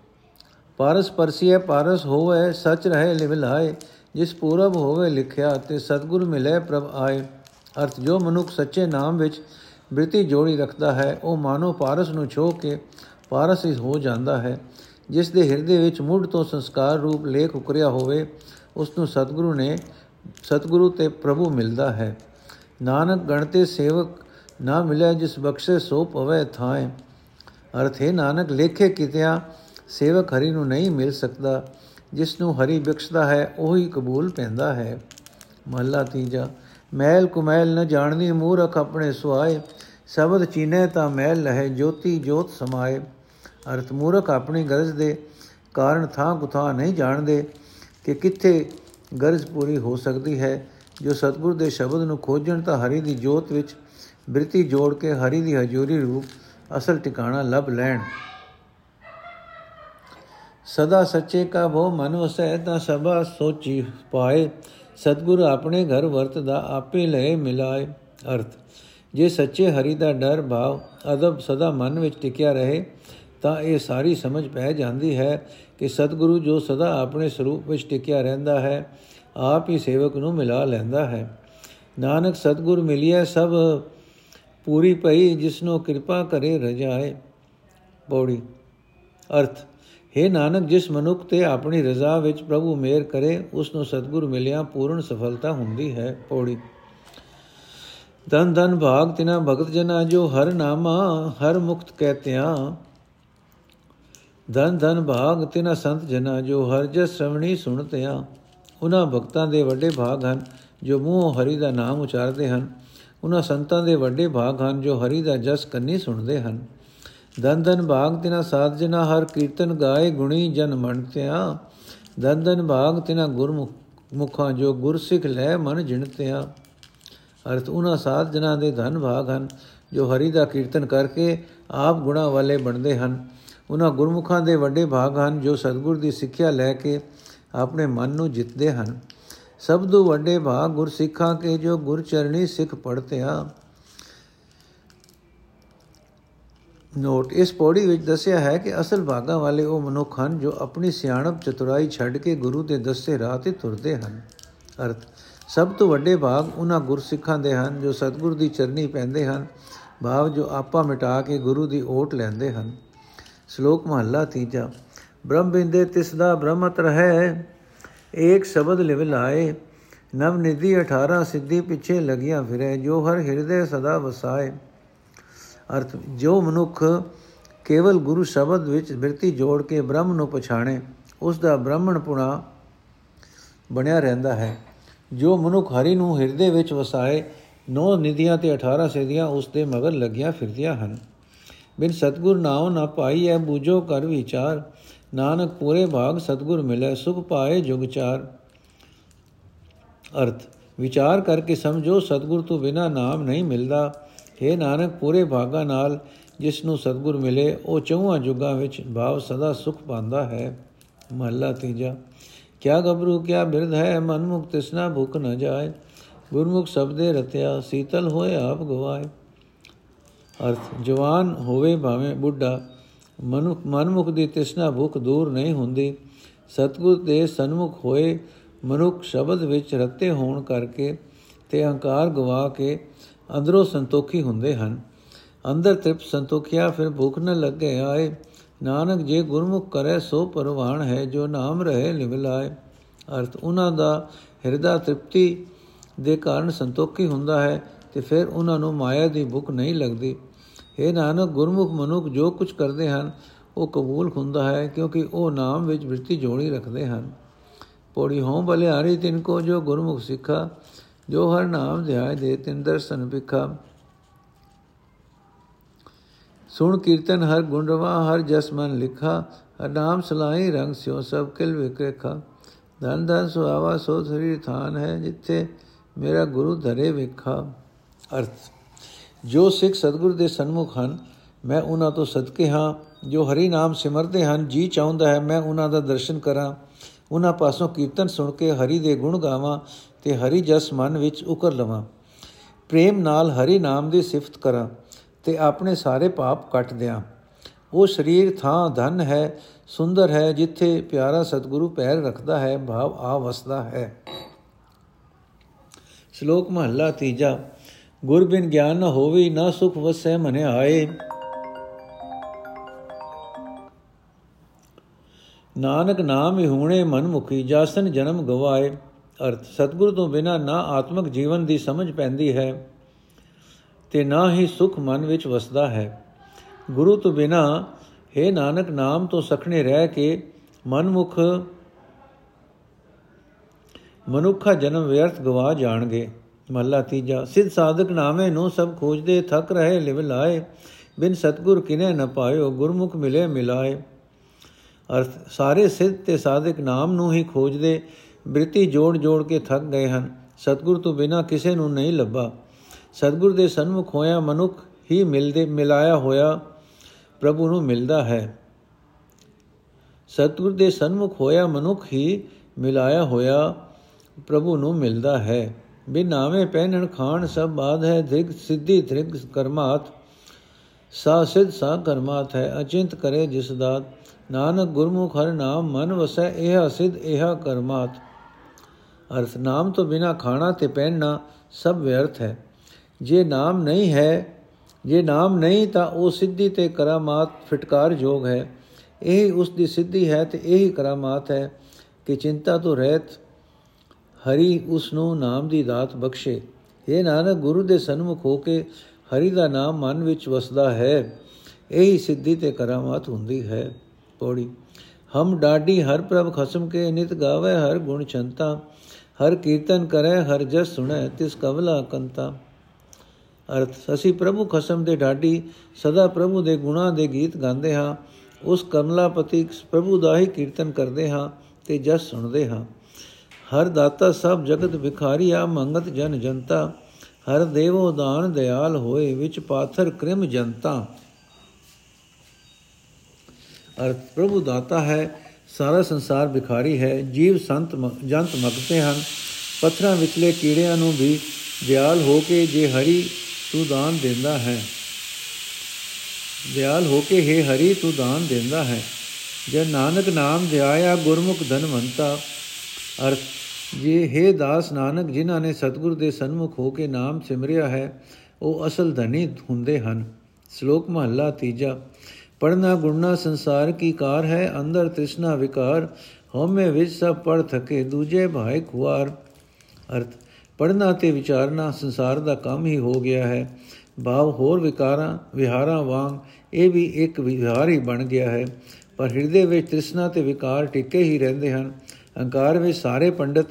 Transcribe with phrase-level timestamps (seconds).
[0.78, 3.76] ਪਾਰਸ ਪਰਸੀਏ ਪਾਰਸ ਹੋਵੇ, ਸਚ ਰਹੇ ਲਿਵਲਾਏ
[4.16, 7.20] ਜਿਸ ਪੂਰਬ ਹੋਵੇ ਲਿਖਿਆ ਤੇ ਸਤਗੁਰ ਮਿਲੇ ਪ੍ਰਭ ਆਏ।
[7.84, 9.42] ਅਰਥ ਜੋ ਮਨੁੱਖ ਸੱਚੇ ਨਾਮ ਵਿੱਚ
[9.94, 12.80] ਬ੍ਰਿਤੀ ਜੋੜੀ ਰੱਖਦਾ ਹੈ, ਉਹ ਮਾਨੋ ਪਾਰਸ ਨੂੰ ਛੋ ਕੇ
[13.30, 14.60] ਪਾਰਸ ਹੀ ਹੋ ਜਾਂਦਾ ਹੈ।
[15.10, 18.34] ਜਿਸ ਦੇ ਹਿਰਦੇ ਵਿੱਚ ਮੁੱਢ ਤੋਂ ਸੰਸਕਾਰ ਰੂਪ ਲੇਖ ਉਕਰਿਆ ਹੋਵੇ,
[18.78, 19.78] ਉਸ ਨੂੰ ਸਤਿਗੁਰੂ ਨੇ,
[20.44, 22.18] ਸਤਿਗੁਰੂ ਤੇ ਪ੍ਰਭੂ ਮਿਲਦਾ ਹੈ।
[22.82, 24.08] ਨਾਨਕ ਗਣਤੇ ਸੇਵਕ
[24.62, 26.90] ਨਾ ਮਿਲਿਆ ਜਿਸ ਬਖਸ਼ੇ ਸੋ ਪਵੇ ਥਾਏ।
[27.82, 29.42] ਅਰਥ, ਹੈ ਨਾਨਕ, ਲੇਖੇ ਕਿਤਿਆ
[29.94, 31.64] ਸੇਵਕ ਹਰੀ ਨੂੰ ਨਹੀਂ ਮਿਲ ਸਕਦਾ,
[32.14, 35.00] ਜਿਸ ਨੂੰ ਹਰੀ ਬਖਸ਼ਦਾ ਹੈ, ਉਹੀ ਕਬੂਲ ਪੈਂਦਾ ਹੈ।
[35.68, 36.48] ਮਹਲਾ ਤੀਜਾ,
[36.94, 39.60] ਮੈਲ ਕੁਮੈਲ ਨ ਜਾਣਦੀ ਮੂਰਖ ਆਪਣੇ ਸੁਆਏ,
[40.08, 43.00] ਸ਼ਬਦ ਚੀਨੇ ਤਾਂ ਮੈਲ ਲਹੇ, ਜੋਤੀ ਜੋਤ ਸਮਾਏ।
[43.74, 45.16] ਅਰਥ, ਮੂਰਖ ਆਪਣੀ ਗਰਜ ਦੇ
[45.74, 47.44] ਕਾਰਨ ਥਾਂ ਗੁਥਾ ਨਹੀਂ ਜਾਣਦੇ
[48.04, 48.70] ਕਿ ਕਿੱਥੇ
[49.22, 50.66] ਗਰਜ ਪੂਰੀ ਹੋ ਸਕਦੀ ਹੈ।
[51.02, 53.76] ਜੋ ਸਤਗੁਰ ਦੇ ਸ਼ਬਦ ਨੂੰ ਖੋਜਣ ਤਾਂ ਹਰੀ ਦੀ ਜੋਤ ਵਿੱਚ
[54.30, 58.00] ਬ੍ਰਿਤੀ ਜੋੜ ਕੇ ਹਰੀ ਦੀ ਹਜ਼ੂਰੀ ਰੂਪ ਅਸਲ ਟਿਕਾਣਾ ਲੱਭ ਲੈਣ।
[60.66, 64.50] ਸਦਾ ਸੱਚੇ ਕਾ ਭੋ ਮਨ ਵਸੈ ਤਾਂ ਸਭਾ ਸੋਚੀ ਪਾਏ।
[64.96, 67.86] ਸਤਗੁਰ ਆਪਣੇ ਘਰ ਵਰਤਦਾ, ਆਪੇ ਲਏ ਮਿਲਾਏ
[68.36, 68.48] ਅਰਥ।
[69.14, 70.80] ਜੇ ਸੱਚੇ ਹਰੀ ਦਾ ਡਰ ਭਾਵ
[71.14, 72.86] ਅਦਬ ਸਦਾ ਮਨ ਵਿੱਚ ਟਿਕਿਆ ਰਹੇ,
[73.42, 75.48] ਤਾਂ ਇਹ ਸਾਰੀ ਸਮਝ ਪੈ ਜਾਂਦੀ ਹੈ
[75.80, 78.98] ਕਿ ਸਤਿਗੁਰੂ ਜੋ ਸਦਾ ਆਪਣੇ ਸਰੂਪ ਵਿੱਚ ਟਿਕਿਆ ਰਹਿੰਦਾ ਹੈ,
[79.38, 81.38] ਆਪ ਹੀ ਸੇਵਕ ਨੂੰ ਮਿਲਾ ਲੈਂਦਾ ਹੈ।
[82.00, 83.50] ਨਾਨਕ ਸਤਿਗੁਰ ਮਿਲਿਆ ਸਭ
[84.66, 87.16] ਪੂਰੀ ਭਈ, ਜਿਸਨੋ ਕਿਰਪਾ ਕਰੇ ਰਜਾਏ।
[88.10, 88.42] ਪੌੜੀ।
[89.40, 89.58] ਅਰਥ।
[90.18, 94.64] हे ਨਾਨਕ, ਜਿਸ ਮਨੁੱਖ ਤੇ ਆਪਣੀ ਰਜ਼ਾ ਵਿੱਚ ਪ੍ਰਭੂ ਮੇਰ ਕਰੇ, ਉਸ ਨੂੰ ਸਤਿਗੁਰ ਮਿਲਿਆ,
[94.64, 96.58] ਪੂਰਨ ਸਫਲਤਾ ਹੁੰਦੀ ਹੈ ਪੌੜੀ।
[98.30, 102.76] ਦਨ ਦਨ ਭਾਗ ਤਿਨਾ ਭਗਤ ਜਨਾ, ਜੋ ਹਰ ਨਾਮਾ, ਹਰ ਮੁਕਤ ਕਹਤਿਆਂ।
[104.52, 108.24] ਦਨ ਦਨ ਭਾਗ ਤਿਨਾ ਸੰਤ ਜਨਾ, ਜੋ ਹਰ ਜਸ ਸ਼ਰਵਣੀ ਸੁਣਤਿਆਂ।
[108.82, 110.42] ਉਹਨਾਂ ਭਗਤਾਂ ਦੇ ਵੱਡੇ ਭਾਗ ਹਨ,
[110.84, 112.70] ਜੋ ਮੂੰਹ ਹਰੀ ਦਾ ਨਾਮ ਉਚਾਰਦੇ ਹਨ।
[113.24, 116.83] ਉਹਨਾਂ ਸੰਤਾਂ ਦੇ ਵੱਡੇ ਭਾਗ ਹਨ, ਜੋ ਹਰੀ ਦਾ ਜਸ ਕੰਨੀ ਸੁਣਦੇ ਹਨ।
[117.42, 121.56] ਦਨ ਦਨ ਭਾਗ ਤਿਨਾ ਸਾਧ ਜਨਾ ਹਰ ਕੀਰਤਨ ਗਾਏ ਗੁਣੀ ਜਨ ਮਣਤਿਆਂ
[122.22, 123.72] ਦਨ ਦਨ ਭਾਗ ਤਿਨਾ ਗੁਰਮੁਖ
[124.14, 126.44] ਮੁਖਾਂ ਜੋ ਗੁਰਸਿੱਖ ਲੈ ਮਨ ਜਿਣਤਿਆਂ
[127.54, 129.48] ਅਰਥ ਉਹਨਾਂ ਸਾਧ ਜਨਾਂ ਦੇ ਧਨ ਭਾਗ ਹਨ,
[129.94, 133.28] ਜੋ ਹਰੀ ਦਾ ਕੀਰਤਨ ਕਰਕੇ ਆਪ ਗੁਣਾ ਵਾਲੇ ਬਣਦੇ ਹਨ।
[133.70, 137.00] ਉਹਨਾਂ ਗੁਰਮੁਖਾਂ ਦੇ ਵੱਡੇ ਭਾਗ ਹਨ, ਜੋ ਸਤਿਗੁਰ ਦੀ ਸਿੱਖਿਆ ਲੈ ਕੇ
[137.56, 139.00] ਆਪਣੇ ਮਨ ਨੂੰ ਜਿੱਤਦੇ ਹਨ।
[139.60, 143.50] ਸਭ ਤੋਂ ਵੱਡੇ ਭਾਗ ਗੁਰਸਿੱਖਾਂ ਕੇ ਜੋ ਗੁਰਚਰਣੀ ਸਿੱਖ ਪੜਤਿਆ
[146.98, 150.92] ਨੋਟ, ਇਸ ਪੌੜੀ ਵਿੱਚ ਦੱਸਿਆ ਹੈ ਕਿ ਅਸਲ ਭਾਗਾਂ ਵਾਲੇ ਉਹ ਮਨੁੱਖ ਹਨ ਜੋ ਆਪਣੀ
[150.92, 154.22] ਸਿਆਣਪ ਚਤੁਰਾਈ ਛੱਡ ਕੇ ਗੁਰੂ ਦੇ ਦੱਸੇ ਰਾਹ ਤੇ ਤੁਰਦੇ ਹਨ।
[154.86, 154.98] ਅਰਥ,
[155.48, 159.46] ਸਭ ਤੋਂ ਵੱਡੇ ਭਾਗ ਉਹਨਾਂ ਗੁਰਸਿੱਖਾਂ ਦੇ ਹਨ ਜੋ ਸਤਿਗੁਰ ਦੀ ਚਰਨੀ ਪੈਂਦੇ ਹਨ
[160.04, 162.72] ਭਾਵ ਜੋ ਆਪਾ ਮਿਟਾ ਕੇ ਗੁਰੂ ਦੀ ਓਟ ਲੈਂਦੇ ਹਨ।
[163.50, 164.70] ਸ਼ਲੋਕ ਮਹੱਲਾ ਤੀਜਾ,
[165.28, 167.46] ਬ੍ਰਹਮ ਬਿੰਦੇ ਤਿਸ ਦਾ ਬ੍ਰਹਮਤ ਰਹੈ,
[168.16, 169.54] ਏਕ ਸ਼ਬਦ ਲਿਵ ਲਾਏ,
[170.16, 174.52] ਨਵ ਨਿਧੀ 18 ਸਿੱਧੀ ਪਿੱਛੇ ਲਗੀਆਂ ਫਿਰੇ, ਜੋ ਹਰ ਹਿਰਦੇ ਸਦਾ ਵਸਾਏ।
[175.78, 176.84] ਅਰਥ, ਜੋ ਮਨੁੱਖ
[177.66, 180.82] ਕੇਵਲ ਗੁਰੂ ਸ਼ਬਦ ਵਿੱਚ ਬਿਰਤੀ ਜੋੜ ਕੇ ਬ੍ਰਹਮ ਨੂੰ ਪਛਾਣੇ
[181.22, 182.44] ਉਸ ਦਾ ਬ੍ਰਾਹਮਣ ਪੁਣਾ
[183.72, 184.58] ਬਣਿਆ ਰਹਿੰਦਾ ਹੈ।
[185.14, 187.24] ਜੋ ਮਨੁੱਖ ਹਰੀ ਨੂੰ ਹਿਰਦੇ ਵਿੱਚ ਵਸਾਏ,
[187.70, 190.98] ਨੌ ਨਿਧੀਆਂ ਤੇ 18 ਸਿੱਧੀਆਂ ਉਸ ਦੇ ਮਗਰ ਲੱਗੀਆਂ ਫਿਰਦੀਆਂ ਹਨ।
[191.80, 194.62] ਬਿਨ ਸਤਗੁਰ ਨਾਉ ਨਾ ਪਾਈ ਐ ਬੂਝੋ ਕਰ ਵਿਚਾਰ,
[195.14, 198.34] ਨਾਨਕ ਪੂਰੇ ਭਾਗ ਸਤਗੁਰ ਮਿਲੇ ਸੁਖ ਪਾਏ ਜੁਗ ਚਾਰ।
[200.24, 200.44] ਅਰਥ,
[200.80, 203.94] ਵਿਚਾਰ ਕਰਕੇ ਸਮਝੋ ਸਤਗੁਰ ਤੋਂ ਬਿਨਾ ਨਾਮ ਨਹੀਂ ਮਿਲਦਾ।
[204.42, 206.00] हे ਨਾਨਕ, ਪੂਰੇ ਭਾਗਾ ਨਾਲ
[206.40, 210.58] ਜਿਸ ਨੂੰ ਸਤਗੁਰ ਮਿਲੇ, ਉਹ ਚੌਹਾਂ ਜੁਗਾਂ ਵਿੱਚ ਭਾਵ ਸਦਾ ਸੁਖ ਪਾਉਂਦਾ ਹੈ।
[211.14, 211.96] ਮਹੱਲਾ ਤੀਜਾ,
[212.62, 215.72] ਕਿਆ ਗਬਰੂ ਕਿਆ ਬਿਰਧ ਹੈ, ਮਨਮੁਖ ਤਿਸਨਾ ਭੁਖ ਨ ਜਾਏ।
[216.34, 219.04] ਗੁਰਮੁਖ ਸਬਦੇ ਰਤਿਆ, ਸੀਤਲ ਹੋਏ ਆਪ ਗਵਾਏ।
[220.50, 222.62] ਅਰਥ, ਜਵਾਨ ਹੋਵੇ ਭਾਵੇਂ ਬੁੱਢਾ,
[223.24, 225.94] ਮਨੁੱਖ, ਮਨਮੁਖ ਦੀ ਤਿਸਨਾ ਭੁਖ ਦੂਰ ਨਹੀਂ ਹੁੰਦੀ।
[226.50, 228.20] ਸਤਗੁਰ ਦੇ ਸਨਮੁਖ ਹੋਏ,
[228.66, 230.98] ਮਨੁੱਖ ਸ਼ਬਦ ਵਿੱਚ ਰਤੇ ਹੋਣ ਕਰਕੇ
[231.50, 232.88] ਤੇ ਅਹੰਕਾਰ ਗਵਾ ਕੇ
[233.38, 234.82] ਅੰਦਰੋਂ ਸੰਤੋਖੀ ਹੁੰਦੇ ਹਨ।
[235.52, 238.16] ਅੰਦਰ ਤ੍ਰਿਪ ਸੰਤੋਖਿਆ, ਫਿਰ ਭੁੱਖ ਨ ਲੱਗੇ, ਆਏ।
[238.64, 242.50] ਨਾਨਕ, ਜੇ ਗੁਰਮੁਖ ਕਰੇ, ਸੋ ਪਰਵਾਨ ਹੈ, ਜੋ ਨਾਮ ਰਹੇ, ਲਿਵ ਲਾਏ।
[243.20, 244.10] ਅਰਥ, ਉਹਨਾਂ ਦਾ
[244.46, 245.46] ਹਿਰਦਾ ਤ੍ਰਿਪਤੀ
[246.00, 250.16] ਦੇ ਕਾਰਨ ਸੰਤੋਖੀ ਹੁੰਦਾ ਹੈ ਤੇ ਫਿਰ ਉਹਨਾਂ ਨੂੰ ਮਾਇਆ ਦੀ ਭੁੱਖ ਨਹੀਂ ਲੱਗਦੀ।
[250.80, 253.12] ਇਹ ਨਾਨਕ, ਗੁਰਮੁਖ ਮਨੁੱਖ ਜੋ ਕੁਝ ਕਰਦੇ ਹਨ,
[253.58, 257.12] ਉਹ ਕਬੂਲ ਹੁੰਦਾ ਹੈ, ਕਿਉਂਕਿ ਉਹ ਨਾਮ ਵਿੱਚ ਬ੍ਰਿਤੀ ਜੋੜੀ ਰੱਖਦੇ ਹਨ।
[257.96, 260.50] ਪੋੜੀ ਹੋਂ ਬਲਿਆਰੀ ਤਿਨ ਕੋ, ਜੋ ਗੁਰਮੁਖ ਸਿੱਖਾ
[261.10, 263.56] ਜੋ ਹਰ ਨਾਮ ਧਿਆਇ ਦੇ ਤਿਨ ਦਰਸ਼ਨ ਵਿਖਾ
[266.50, 269.24] ਸੁਣ ਕੀਰਤਨ ਹਰ ਗੁੰਡਵਾ ਹਰ ਜਸ ਮਨ ਲਿਖਾ,
[269.64, 272.22] ਹਰ ਨਾਮ ਸਲਾਈ ਰੰਗ ਸਿਓ ਸਭ ਕਿਲ ਵਿਕਰੇਖਾ
[272.82, 275.48] ਧਨ ਧਨ ਸੁਆਵਾ ਸੋ ਸਰੀਰ ਥਾਨ ਹੈ ਜਿੱਥੇ
[275.98, 277.52] ਮੇਰਾ ਗੁਰੂ ਧਰੇ ਵਿਖਾ।
[278.20, 278.52] ਅਰਥ,
[279.26, 280.98] ਜੋ ਸਿੱਖ ਸਤਗੁਰ ਦੇ ਸਨਮੁਖ ਹਨ,
[281.46, 282.74] ਮੈਂ ਉਹਨਾਂ ਤੋਂ ਸਦਕੇ ਹਾਂ।
[283.08, 286.54] ਜੋ ਹਰੀ ਨਾਮ ਸਿਮਰਦੇ ਹਨ, ਜੀ ਚਾਹੁੰਦਾ ਹੈ, ਮੈਂ ਉਹਨਾਂ ਦਾ ਦਰਸ਼ਨ ਕਰਾਂ।
[287.12, 289.60] ਉਹਨਾਂ ਪਾਸੋਂ ਕੀਰਤਨ ਸੁਣ ਕੇ ਹਰੀ ਦੇ ਗੁਣ ਗਾਵਾਂ।
[290.04, 291.84] ਤੇ ਹਰੀ ਜਸ ਮਨ ਵਿੱਚ ਉਕਰ ਲਵਾਂ।
[292.70, 294.68] ਪ੍ਰੇਮ ਨਾਲ ਹਰੀ ਨਾਮ ਦੀ ਸਿਫਤ ਕਰਾਂ
[295.24, 297.02] ਤੇ ਆਪਣੇ ਸਾਰੇ ਪਾਪ ਕੱਟ ਦਿਆਂ।
[297.74, 303.18] ਉਹ ਸਰੀਰ ਥਾਂ ਧਨ ਹੈ, ਸੁੰਦਰ ਹੈ, ਜਿੱਥੇ ਪਿਆਰਾ ਸਤਿਗੁਰੂ ਪੈਰ ਰੱਖਦਾ ਹੈ, ਭਾਵ ਆ
[303.18, 303.96] ਵਸਦਾ ਹੈ।
[306.14, 307.40] ਸ਼ਲੋਕ ਮਹੱਲਾ ਤੀਜਾ,
[308.06, 310.88] ਗੁਰ ਬਿਨ ਗਿਆਨ ਨ ਹੋਵੇ, ਨਾ ਸੁਖ ਵਸੈ ਮਨੇ ਆਏ।
[315.58, 318.78] ਨਾਨਕ ਨਾਮ ਹੀ ਹੋਣੇ ਮਨ ਮੁਖੀ ਜਾਸਨ ਜਨਮ ਗਵਾਏ।
[319.22, 322.70] ਅਰਥ ਸਤਿਗੁਰੂ ਤੋਂ ਬਿਨਾ ਨਾ ਆਤਮਿਕ ਜੀਵਨ ਦੀ ਸਮਝ ਪੈਂਦੀ ਹੈ
[323.92, 326.06] ਤੇ ਨਾ ਹੀ ਸੁਖ ਮਨ ਵਿੱਚ ਵਸਦਾ ਹੈ।
[326.72, 327.68] ਗੁਰੂ ਤੋਂ ਬਿਨਾ
[328.18, 330.32] ਹੈ ਨਾਨਕ ਨਾਮ ਤੋਂ ਸਖਣੇ ਰਹਿ ਕੇ
[330.68, 331.20] ਮਨਮੁਖ
[334.10, 336.10] ਮਨੁੱਖਾ ਜਨਮ ਵਿਅਰਥ ਗਵਾ ਜਾਣਗੇ।
[336.52, 340.42] ਮਹਲਾ ਤੀਜਾ, ਸਿੱਧ ਸਾਧਕ ਨਾਮੇ ਨੂੰ ਸਭ ਖੋਜਦੇ ਥਕ ਰਹੇ ਲਿਵ ਲਾਏ,
[341.00, 343.82] ਬਿਨ ਸਤਗੁਰ ਕਿਨੇ ਨ ਪਾਇਓ ਗੁਰਮੁਖ ਮਿਲੇ ਮਿਲਾਏ।
[344.90, 347.82] ਅਰਥ, ਸਾਰੇ ਸਿੱਧ ਤੇ ਸਾਧਕ ਨਾਮ ਨੂੰ ਹੀ ਖੋਜਦੇ
[348.28, 352.32] ਬ੍ਰਿਤੀ ਜੋੜ ਜੋੜ ਕੇ ਥੱਕ ਗਏ ਹਨ। ਸਤਗੁਰ ਤੋਂ ਬਿਨਾ ਕਿਸੇ ਨੂੰ ਨਹੀਂ ਲੱਭਾ।
[352.94, 356.40] ਸਤਗੁਰ ਦੇ ਸਨਮੁਖ ਹੋਇਆ ਮਨੁੱਖ ਹੀ ਮਿਲਦੇ, ਮਿਲਾਇਆ ਹੋਇਆ
[357.22, 358.40] ਪ੍ਰਭੂ ਨੂੰ ਮਿਲਦਾ ਹੈ।
[360.08, 362.24] ਸਤਗੁਰ ਦੇ ਸਨਮੁਖ ਹੋਇਆ ਮਨੁੱਖ ਹੀ
[362.60, 363.54] ਮਿਲਾਇਆ ਹੋਇਆ
[364.28, 365.56] ਪ੍ਰਭੂ ਨੂੰ ਮਿਲਦਾ ਹੈ।
[365.90, 369.82] ਬਿਨ ਨਾਵੇਂ ਪਹਿਨਣ ਖਾਣ ਸਭ ਬਾਦ ਹੈ। ਧਿਗ ਸਿੱਧੀ ਧਿਗ ਕਰਮਾਤ,
[370.92, 373.84] ਸਾ ਸਿਧ ਸਾ ਕਰਮਾਤ ਹੈ। ਅਚਿੰਤ ਕਰੇ ਜਿਸ ਦਾਤ।
[374.32, 377.90] ਨਾਨਕ ਗੁਰਮੁਖ ਹਰ ਨਾਮ ਮਨ ਵਸੈ ਇਹ ਸਿਧ ਇਹ ਕਰਮਾਤ।
[379.20, 381.20] ਅਰਥ ਨਾਮ ਤੋਂ ਬਿਨਾ ਖਾਣਾ ਤੇ ਪਹਿਨਣਾ
[381.52, 382.38] ਸਭ ਵਿਅਰਥ ਹੈ।
[383.02, 384.26] ਜੇ ਨਾਮ ਨਹੀਂ ਹੈ,
[384.86, 388.50] ਜੇ ਨਾਮ ਨਹੀਂ ਤਾਂ ਉਹ ਸਿੱਧੀ ਤੇ ਕਰਾਮਾਤ ਫਟਕਾਰ ਜੋਗ ਹੈ।
[389.04, 391.52] ਇਹ ਉਸ ਦੀ ਸਿੱਧੀ ਹੈ ਤੇ ਇਹੀ ਕਰਾਮਾਤ ਹੈ
[392.06, 393.04] ਕਿ ਚਿੰਤਾ ਤੋਂ ਰਹਿਤ
[394.30, 396.42] ਹਰੀ ਉਸ ਨੂੰ ਨਾਮ ਦੀ ਦਾਤ ਬਖਸ਼ੇ।
[396.90, 398.66] ਇਹ ਨਾਨਕ, ਗੁਰੂ ਦੇ ਸਨਮੁਖ ਹੋ ਕੇ
[399.16, 401.20] ਹਰੀ ਦਾ ਨਾਮ ਮਨ ਵਿੱਚ ਵਸਦਾ ਹੈ।
[401.72, 403.72] ਇਹੀ ਸਿੱਧੀ ਤੇ ਕਰਾਮਾਤ ਹੁੰਦੀ ਹੈ।
[404.20, 404.50] ਪੌੜੀ,
[405.16, 408.62] ਹਮ ਡਾਡੀ ਹਰ ਪ੍ਰਭ ਖਸਮ ਕੇ ਨਿਤ ਗਾਵੇ ਹਰ ਗੁਣ ਚੰਤਾ
[409.22, 412.34] ਹਰ ਕੀਰਤਨ ਕਰੇ, ਹਰ ਜਸ ਸੁਣੇ, ਤਿਸ ਕਵਲਾ ਕੰਤਾ।
[413.58, 415.44] ਅਰਥ, ਅਸੀਂ ਪ੍ਰਭੂ ਖਸਮ ਦੇ ਢਾਡੀ,
[415.76, 417.96] ਸਦਾ ਪ੍ਰਭੂ ਦੇ ਗੁਣਾ ਦੇ ਗੀਤ ਗਾਉਂਦੇ ਹਾਂ।
[418.44, 421.30] ਉਸ ਕਮਲਾਪਤੀ ਪ੍ਰਭੂ ਦਾ ਹੀ ਕੀਰਤਨ ਕਰਦੇ ਹਾਂ
[421.66, 422.66] ਤੇ ਜਸ ਸੁਣਦੇ ਹਾਂ।
[423.56, 426.72] ਹਰ ਦਾਤਾ ਸਭ ਜਗਤ ਵਿਖਾਰੀਆ ਮੰਗਤ ਜਨ ਜਨਤਾ।
[427.30, 430.88] ਹਰ ਦੇਵੋ ਦਾਨ ਦਿਆਲ ਹੋਏ, ਵਿੱਚ ਪਾਥਰ ਕ੍ਰਿਮ ਜਨਤਾ।
[433.86, 435.23] ਅਰਥ, ਪ੍ਰਭੂ ਦਾਤਾ ਹੈ
[435.58, 437.70] ਸਾਰਾ ਸੰਸਾਰ ਵਿਖਾਰੀ ਹੈ, ਜੀਵ ਸੰਤ
[438.06, 439.04] ਜੰਤ ਮਗਤੇ ਹਨ।
[439.62, 441.20] ਪੱਥਰਾਂ ਵਿਚਲੇ ਕੀੜਿਆਂ ਨੂੰ ਵੀ
[441.68, 443.10] ਦਿਆਲ ਹੋ ਕੇ ਜੇ ਹਰੀ
[443.52, 444.64] ਤੂੰ ਦਾਨ ਦਿੰਦਾ ਹੈ।
[446.56, 448.82] ਦਿਆਲ ਹੋ ਕੇ ਹੈ ਹਰੀ ਤੂੰ ਦਾਨ ਦਿੰਦਾ ਹੈ।
[449.52, 452.20] ਜੇ ਨਾਨਕ ਨਾਮ ਧਿਆਇਆ ਗੁਰਮੁਖ ਧਨਵੰਤਾ
[453.08, 453.18] ਅਰਥ
[453.76, 458.04] ਜੇ ਹੈ ਦਾਸ ਨਾਨਕ ਜਿਨ੍ਹਾਂ ਨੇ ਸਤਿਗੁਰ ਦੇ ਸਨਮੁਖ ਹੋ ਕੇ ਨਾਮ ਸਿਮਰਿਆ ਹੈ,
[458.42, 460.06] ਉਹ ਅਸਲ ਧਨੀ ਹੁੰਦੇ ਹਨ।
[460.60, 461.76] ਸ਼ਲੋਕ ਮਹਲਾ 3
[462.44, 465.88] पढ़ना गुणना संसार की कार है अंदर तृष्णा विकार
[466.36, 469.12] ਹਉਮੈ ਵਿੱਚ ਸਭ ਪੜ ਥਕੇ, ਦੂਜੇ ਭਾਇ ਖੁਆਰ।
[469.98, 470.08] ਅਰਥ
[470.58, 473.58] ਪੜਨਾ ਤੇ ਵਿਚਾਰਨਾ ਸੰਸਾਰ ਦਾ ਕੰਮ ਹੀ ਹੋ ਗਿਆ ਹੈ।
[474.04, 476.18] ਭਾਵ, ਹੋਰ ਵਿਕਾਰਾਂ, ਵਿਹਾਰਾਂ ਵਾਂਗ
[476.54, 478.46] ਇਹ ਵੀ ਇੱਕ ਵਿਹਾਰ ਹੀ ਬਣ ਗਿਆ ਹੈ।
[478.98, 481.74] ਪਰ ਹਿਰਦੇ ਵਿੱਚ ਤ੍ਰਿਸ਼ਨਾ ਤੇ ਵਿਕਾਰ ਟਿੱਕੇ ਹੀ ਰਹਿੰਦੇ ਹਨ।
[482.18, 483.46] ਅਹੰਕਾਰ ਵਿੱਚ ਸਾਰੇ ਪੰਡਤ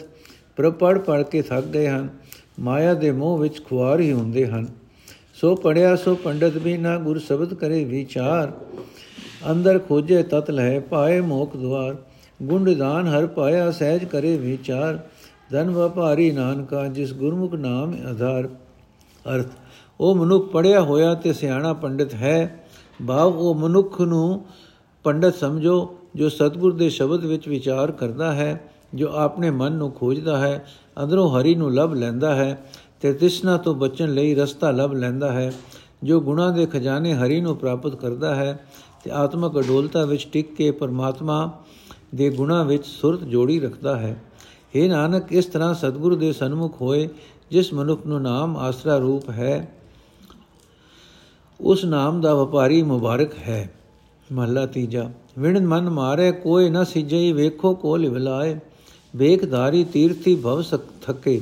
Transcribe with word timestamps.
ਪ੍ਰਪੜ 0.56 0.98
ਪੜ 0.98 1.22
ਕੇ 1.22 1.42
ਥੱਕ 1.42 1.66
ਗਏ 1.66 1.88
ਹਨ। 1.88 2.08
ਮਾਇਆ 2.60 2.94
ਦੇ 2.94 3.12
ਮੋਹ 3.12 3.38
ਵਿੱਚ 3.38 3.64
ਖੁਆਰ 3.64 4.00
ਹੀ 4.00 4.12
ਹੁੰਦੇ 4.12 4.46
ਹਨ। 4.46 4.66
ਸੋ 5.34 5.56
ਪੜਿਆ 5.56 5.96
ਸੋ 5.96 6.14
ਪੰਡਤ 6.14 6.56
ਵੀ 6.56 6.78
ਨਾ 6.78 6.98
ਗੁਰ 6.98 7.18
ਸ਼ਬਦ 7.18 7.54
ਕਰੇ 7.54 7.84
ਵਿਚਾਰ। 7.84 8.52
ਅੰਦਰ 9.50 9.78
ਖੋਜੇ 9.78 10.22
ਤਤ 10.22 10.50
ਲਹਿ 10.50 10.80
ਪਾਏ 10.80 11.20
ਮੋਖ 11.20 11.56
ਦਵਾਰ 11.56 11.96
ਗੁੰਡ 12.42 12.68
ਦਾਨ 12.70 13.06
ਹਰ 13.08 13.26
ਪਾਇਆ, 13.26 13.70
ਸਹਿਜ 13.70 14.04
ਕਰੇ 14.04 14.36
ਵਿਚਾਰ। 14.36 14.98
ਧਨ 15.50 15.70
ਵਪਾਰੀ 15.70 16.30
ਨਾਨਕਾ, 16.30 16.86
ਜਿਸ 16.86 17.12
ਗੁਰਮੁਖ 17.12 17.54
ਨਾਮ 17.54 17.94
ਆਧਾਰ। 18.10 18.48
ਅਰਥ, 19.26 19.48
ਉਹ 20.00 20.14
ਮਨੁੱਖ 20.14 20.48
ਪੜਿਆ 20.50 20.80
ਹੋਇਆ 20.80 21.14
ਤੇ 21.14 21.32
ਸਿਆਣਾ 21.32 21.72
ਪੰਡਿਤ 21.72 22.14
ਹੈ। 22.14 22.64
ਭਾਵ, 23.00 23.36
ਉਹ 23.36 23.54
ਮਨੁੱਖ 23.54 24.00
ਨੂੰ 24.00 24.44
ਪੰਡਤ 25.04 25.34
ਸਮਝੋ, 25.34 25.96
ਜੋ 26.16 26.28
ਸਤਗੁਰ 26.28 26.72
ਦੇ 26.72 26.88
ਸ਼ਬਦ 26.88 27.24
ਵਿੱਚ 27.24 27.48
ਵਿਚਾਰ 27.48 27.92
ਕਰਦਾ 27.92 28.32
ਹੈ, 28.32 28.60
ਜੋ 28.94 29.08
ਆਪਣੇ 29.08 29.50
ਮਨ 29.50 29.72
ਨੂੰ 29.72 29.90
ਖੋਜਦਾ 29.90 30.36
ਹੈ, 30.38 30.64
ਅੰਦਰੋਂ 31.02 31.28
ਹਰੀ 31.30 31.54
ਨੂੰ 31.54 31.72
ਲਭ 31.74 31.94
ਲੈਂਦਾ 31.94 32.34
ਹੈ 32.34 32.58
ਤੇ 33.00 33.12
ਤ੍ਰਿਸ਼ਨਾ 33.12 33.56
ਤੋਂ 33.56 33.74
ਬਚਣ 33.74 34.12
ਲਈ 34.14 34.34
ਰਸਤਾ 34.34 34.70
ਲਭ 34.70 34.92
ਲੈਂਦਾ 34.92 35.32
ਹੈ, 35.32 35.52
ਜੋ 36.04 36.20
ਗੁਣਾ 36.20 36.50
ਦੇ 36.50 36.66
ਖਜ਼ਾਨੇ 36.66 37.14
ਹਰੀ 37.14 37.40
ਨੂੰ 37.40 37.56
ਪ੍ਰਾਪਤ 37.56 37.94
ਕਰਦਾ 37.94 38.34
ਹੈ। 38.34 38.58
ਤੇ 39.04 39.10
ਆਤਮਕ 39.10 39.58
ਅਡੋਲਤਾ 39.58 40.04
ਵਿੱਚ 40.04 40.26
ਟਿਕ 40.32 40.54
ਕੇ 40.54 40.70
ਪਰਮਾਤਮਾ 40.70 41.50
ਦੇ 42.14 42.30
ਗੁਣਾ 42.30 42.62
ਵਿੱਚ 42.62 42.86
ਸੁਰਤ 42.86 43.22
ਜੋੜੀ 43.24 43.60
ਰੱਖਦਾ 43.60 43.96
ਹੈ। 43.96 44.22
हे 44.76 44.88
ਨਾਨਕ, 44.88 45.32
ਇਸ 45.32 45.46
ਤਰ੍ਹਾਂ 45.46 45.74
ਸਤਿਗੁਰੂ 45.74 46.16
ਦੇ 46.16 46.32
ਸਨਮੁਖ 46.32 46.80
ਹੋਏ, 46.82 47.08
ਜਿਸ 47.50 47.72
ਮਨੁੱਖ 47.74 48.06
ਨੂੰ 48.06 48.20
ਨਾਮ 48.22 48.56
ਆਸਰਾ 48.56 48.96
ਰੂਪ 48.96 49.30
ਹੈ, 49.30 49.74
ਉਸ 51.60 51.84
ਨਾਮ 51.84 52.20
ਦਾ 52.20 52.34
ਵਪਾਰੀ 52.34 52.82
ਮੁਬਾਰਕ 52.82 53.34
ਹੈ। 53.38 53.72
ਮਹਲਾ 54.32 54.66
ਤੀਜਾ, 54.66 55.10
ਵਿਣ 55.38 55.66
ਮਨ 55.66 55.90
ਮਾਰੇ, 55.90 56.30
ਕੋਈ 56.32 56.70
ਨ 56.70 56.84
ਸਿਜਈ, 56.84 57.32
ਵੇਖੋ 57.32 57.74
ਕੋ 57.74 57.96
ਲਿਵਲਾਏ 57.96 58.58
ਵੇਖਧਾਰੀ 59.16 59.84
ਤੀਰਥੀ 59.84 60.34
ਭਵ 60.36 60.62
ਸਕ 60.62 60.80
ਥਕੇ, 61.02 61.40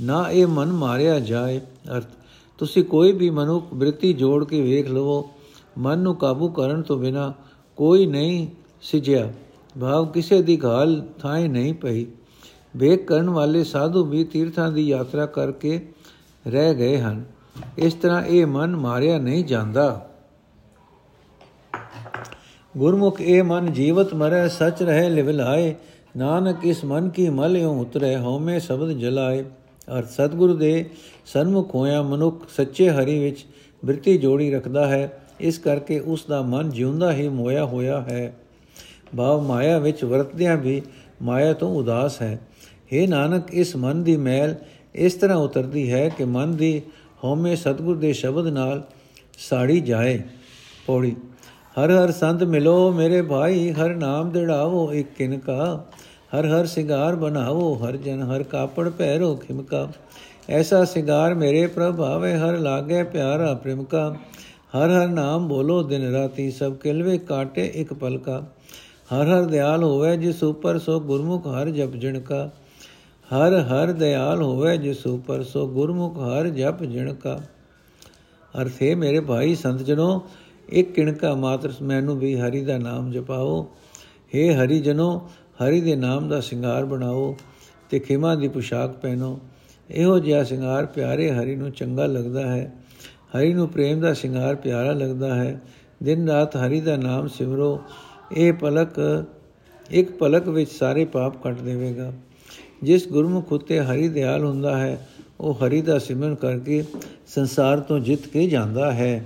ਨਾ 0.00 0.24
ਇਹ 0.30 0.46
ਮਨ 0.46 0.72
ਮਾਰਿਆ 0.72 1.18
ਜਾਏ। 1.20 1.60
ਅਰਥ, 1.96 2.08
ਤੁਸੀਂ 2.58 2.84
ਕੋਈ 2.84 3.12
ਵੀ 3.12 3.30
ਮਨੁੱਖ 3.30 3.72
ਬ੍ਰਿਤੀ 3.74 4.12
ਜੋੜ 4.12 4.44
ਕੇ 4.44 4.60
ਵੇਖ 4.60 4.88
ਲਵੋ 4.88 5.28
ਮਨ 5.78 5.98
ਨੂੰ 5.98 6.16
ਕਾਬੂ 6.16 6.48
ਕਰਨ 6.48 6.82
ਤੋਂ 6.82 6.98
ਬਿਨਾ 6.98 7.34
ਕੋਈ 7.76 8.06
ਨਹੀਂ 8.06 8.48
ਸਿਜਿਆ। 8.82 9.32
ਭਾਵ 9.80 10.06
ਕਿਸੇ 10.06 10.42
ਦੀ 10.42 10.60
ਘਾਲ 10.64 11.06
ਥਾਂ 11.18 11.40
ਨਹੀਂ 11.40 11.74
ਪਈ। 11.74 12.06
ਵੇਖ 12.76 13.04
ਕਰਨ 13.04 13.30
ਵਾਲੇ 13.30 13.64
ਸਾਧੂ 13.64 14.04
ਵੀ 14.04 14.24
ਤੀਰਥਾਂ 14.24 14.72
ਦੀ 14.72 14.88
ਯਾਤਰਾ 14.88 15.26
ਕਰਕੇ 15.26 15.88
ਰਹਿ 16.48 16.74
ਗਏ 16.74 16.98
ਹਨ। 16.98 17.24
ਇਸ 17.78 17.94
ਤਰ੍ਹਾਂ 17.94 18.22
ਇਹ 18.22 18.46
ਮਨ 18.46 18.76
ਮਾਰਿਆ 18.76 19.18
ਨਹੀਂ 19.18 19.44
ਜਾਂਦਾ। 19.44 20.10
ਗੁਰਮੁਖ 22.78 23.20
ਇਹ 23.20 23.42
ਮਨ 23.42 23.72
ਜੀਵਤ 23.72 24.14
ਮਰੈ, 24.14 24.48
ਸਚ 24.48 24.82
ਰਹੇ 24.82 25.08
ਲਿਵਲਾਏ। 25.08 25.74
ਨਾਨਕ 26.16 26.56
ਇਸ 26.64 26.84
ਮਨ 26.84 27.08
ਕੀ 27.08 27.28
ਮਲਿਓ 27.28 27.74
ਉਤਰੇ, 27.74 28.16
ਹਉਮੈ 28.16 28.58
ਸ਼ਬਦ 28.58 28.90
ਜਲਾਏ। 28.90 29.44
ਅਰ 29.98 30.04
ਸਤਗੁਰੂ 30.04 30.56
ਦੇ 30.56 30.90
ਸਨਮੁਖ 31.26 31.74
ਹੋਇਆ 31.74 32.02
ਮਨੁੱਖ 32.02 32.44
ਸੱਚੇ 32.56 32.90
ਹਰੀ 32.90 33.18
ਵਿੱਚ 33.18 33.46
ਬ੍ਰਿਤੀ 33.84 34.18
ਜੋੜੀ 34.18 34.50
ਰੱਖਦਾ 34.50 34.86
ਹੈ। 34.86 35.22
ਇਸ 35.40 35.58
ਕਰਕੇ 35.58 35.98
ਉਸ 35.98 36.24
ਦਾ 36.28 36.42
ਮਨ 36.42 36.70
ਜਿਉਂਦਾ 36.70 37.12
ਹੀ 37.12 37.28
ਮੋਇਆ 37.28 37.64
ਹੋਇਆ 37.64 38.00
ਹੈ। 38.00 38.34
ਭਾਵ 39.16 39.42
ਮਾਇਆ 39.42 39.78
ਵਿੱਚ 39.78 40.04
ਵਰਤਦਿਆਂ 40.04 40.56
ਵੀ 40.56 40.82
ਮਾਇਆ 41.22 41.52
ਤੋਂ 41.52 41.74
ਉਦਾਸ 41.76 42.22
ਹੈ। 42.22 42.40
हे 42.92 43.08
ਨਾਨਕ, 43.08 43.54
ਇਸ 43.54 43.76
ਮਨ 43.76 44.02
ਦੀ 44.02 44.16
ਮੈਲ 44.16 44.54
ਇਸ 44.94 45.14
ਤਰ੍ਹਾਂ 45.14 45.38
ਉਤਰਦੀ 45.38 45.92
ਹੈ 45.92 46.08
ਕਿ 46.08 46.24
ਮਨ 46.24 46.56
ਦੀ 46.56 46.82
ਹਉਮੈ 47.24 47.54
ਸਤਗੁਰ 47.54 47.96
ਦੇ 47.96 48.12
ਸ਼ਬਦ 48.12 48.46
ਨਾਲ 48.46 48.82
ਸਾੜੀ 49.38 49.80
ਜਾਏ 49.80 50.22
ਪੌੜੀ। 50.86 51.16
ਹਰ 51.80 51.90
ਹਰ 51.90 52.10
ਸੰਤ 52.10 52.42
ਮਿਲੋ 52.42 52.92
ਮੇਰੇ 52.92 53.22
ਭਾਈ, 53.22 53.72
ਹਰ 53.72 53.94
ਨਾਮ 53.94 54.30
ਦਿੜਾਵੋ 54.30 54.92
ਇੱਕ 54.92 55.08
ਕਿਨਕਾ 55.18 55.84
ਹਰ 56.34 56.46
ਹਰ 56.46 56.66
ਸਿੰਗਾਰ 56.66 57.16
ਬਣਾਵੋ, 57.16 57.74
ਹਰ 57.74 57.96
ਜਨ 57.96 58.22
ਹਰ 58.22 58.42
ਕਾਪੜ 58.42 58.88
ਪਹਿਰੋ 58.88 59.36
ਖਿਮਕਾ 59.36 59.88
ਐਸਾ 60.48 60.84
ਸਿੰਗਾਰ 60.84 61.34
ਮੇਰੇ 61.34 61.66
ਪ੍ਰਭਾਵੇ 61.66 62.34
ਹਰ 62.36 62.56
ਲਾਗੇ 62.58 63.02
ਪਿਆਰਾ 63.02 63.54
ਪ੍ਰੇਮਕਾ 63.54 64.16
ਹਰ 64.74 64.90
ਹਰ 64.90 65.08
ਨਾਮ 65.08 65.48
ਬੋਲੋ, 65.48 65.82
ਦਿਨ 65.82 66.12
ਰਾਤੀ 66.12 66.50
ਸਭ 66.50 66.74
ਕਿਲਵੇ 66.74 67.18
ਕਾਟੇ 67.18 67.66
ਇੱਕ 67.66 67.94
ਪਲਕਾ। 67.94 68.44
ਹਰ 69.14 69.28
ਹਰ 69.28 69.42
ਦਿਆਲ 69.42 69.82
ਹੋਵੇ 69.82 70.16
ਜਿਸ 70.16 70.42
ਉਪਰ, 70.42 70.78
ਸੋ 70.78 71.00
ਗੁਰਮੁਖ 71.00 71.46
ਹਰ 71.46 71.70
ਜਪ 71.70 71.92
ਜਿਣਕਾ। 71.92 72.50
ਹਰ 73.28 73.52
ਹਰ 73.52 73.92
ਦਿਆਲ 73.92 74.42
ਹੋਵੇ 74.42 74.76
ਜਿਸ 74.76 75.06
ਉਪਰ, 75.06 75.42
ਸੋ 75.42 75.66
ਗੁਰਮੁਖ 75.68 76.18
ਹਰ 76.18 76.48
ਜਪ 76.48 76.82
ਜਿਣਕਾ। 76.82 77.40
ਅਰਥੇ 78.62 78.94
ਮੇਰੇ 78.94 79.20
ਭਾਈ, 79.20 79.54
ਸੰਤ 79.54 79.82
ਜਨੋ, 79.82 80.22
ਇੱਕ 80.68 80.92
ਕਿਣਕਾ 80.92 81.34
ਮਾਤਰ 81.34 81.72
ਮੈਨੂੰ 81.82 82.18
ਵੀ 82.18 82.40
ਹਰੀ 82.40 82.64
ਦਾ 82.64 82.78
ਨਾਮ 82.78 83.10
ਜਪਾਓ। 83.10 83.62
हे 84.34 84.54
ਹਰੀ 84.54 84.80
ਜਨੋ, 84.80 85.28
ਹਰੀ 85.62 85.80
ਦੇ 85.80 85.96
ਨਾਮ 85.96 86.28
ਦਾ 86.28 86.40
ਸ਼ਿੰਗਾਰ 86.40 86.84
ਬਣਾਓ 86.84 87.36
ਤੇ 87.90 87.98
ਖਿਮਾ 87.98 88.34
ਦੀ 88.34 88.48
ਪੁਸ਼ਾਕ 88.48 88.92
ਪਹਿਨੋ। 88.92 89.38
ਇਹੋ 89.90 90.18
ਜਿਹਾ 90.18 90.44
ਸ਼ਿੰਗਾਰ 90.44 90.86
ਪਿਆਰੇ 90.86 91.30
ਹਰੀ 91.30 91.56
ਨੂੰ 91.56 91.70
ਚੰਗਾ 91.70 92.06
ਲੱਗਦਾ 92.06 92.46
ਹੈ। 92.46 92.72
ਹਰੀ 93.36 93.54
ਨੂੰ 93.54 93.68
ਪ੍ਰੇਮ 93.68 94.00
ਦਾ 94.00 94.12
ਸ਼ਿੰਗਾਰ 94.12 94.54
ਪਿਆਰਾ 94.54 94.92
ਲੱਗਦਾ 94.92 95.34
ਹੈ। 95.34 95.60
ਦਿਨ 96.02 96.28
ਰਾਤ 96.28 96.56
ਹਰੀ 96.56 96.80
ਦਾ 96.80 96.96
ਨਾਮ 96.96 97.28
ਸਿਮਰੋ। 97.28 97.80
ਇਹ 98.36 98.52
ਪਲਕ, 98.52 99.24
ਇੱਕ 99.90 100.10
ਪਲਕ 100.10 100.48
ਵਿੱਚ 100.48 100.70
ਸਾਰੇ 100.70 101.04
ਪਾਪ 101.04 101.42
ਕੱਟ 101.42 101.60
ਦੇਵੇਗਾ। 101.60 102.12
ਜਿਸ 102.82 103.08
ਗੁਰਮੁਖ 103.08 103.52
ਉਤੇ 103.52 103.80
ਹਰੀ 103.80 104.08
ਦਿਆਲ 104.08 104.44
ਹੁੰਦਾ 104.44 104.78
ਹੈ, 104.78 105.08
ਉਹ 105.40 105.54
ਹਰੀ 105.54 105.80
ਦਾ 105.80 105.98
ਸਿਮਰਨ 105.98 106.34
ਕਰਕੇ 106.34 106.84
ਸੰਸਾਰ 107.26 107.80
ਤੋਂ 107.80 107.98
ਜਿੱਤ 107.98 108.26
ਕੇ 108.26 108.46
ਜਾਂਦਾ 108.46 108.92
ਹੈ। 108.92 109.24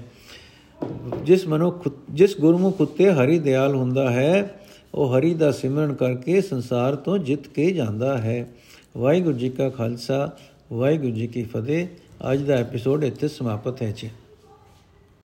ਜਿਸ 1.25 1.49
ਮਨੁੱਖ, 1.49 1.89
ਜਿਸ 2.11 2.41
ਗੁਰਮੁਖ 2.41 2.81
ਉਤੇ 2.81 3.11
ਹਰੀ 3.11 3.39
ਦਿਆਲ 3.39 3.75
ਹੁੰਦਾ 3.75 4.11
ਹੈ, 4.11 4.61
ਉਹ 4.95 5.19
ਹਰੀ 5.19 5.35
ਦਾ 5.35 5.51
ਸਿਮਰਨ 5.51 5.95
ਕਰਕੇ 5.95 6.41
ਸੰਸਾਰ 6.41 6.97
ਤੋਂ 6.97 7.19
ਜਿੱਤ 7.19 7.47
ਕੇ 7.47 7.71
ਜਾਂਦਾ 7.71 8.19
ਹੈ। 8.19 8.49
ਵਾਹਿਗੁਰੂ 8.99 9.39
ਜੀ 9.39 9.49
ਕਾ 9.49 9.69
ਖਾਲਸਾ, 9.69 10.33
ਵਾਹਿਗੁਰੂ 10.73 11.11
ਜੀ 11.11 11.27
ਕੀ 11.27 11.43
ਫਤਿਹ। 11.43 11.87
ਅੱਜ 12.33 12.43
ਦਾ 12.43 12.55
ਐਪੀਸੋਡ 12.55 13.05
ਇੱਥੇ 13.05 13.29
ਸਮਾਪਤ 13.29 13.83
ਹੈ 13.83 13.91
ਜੀ। 13.91 14.11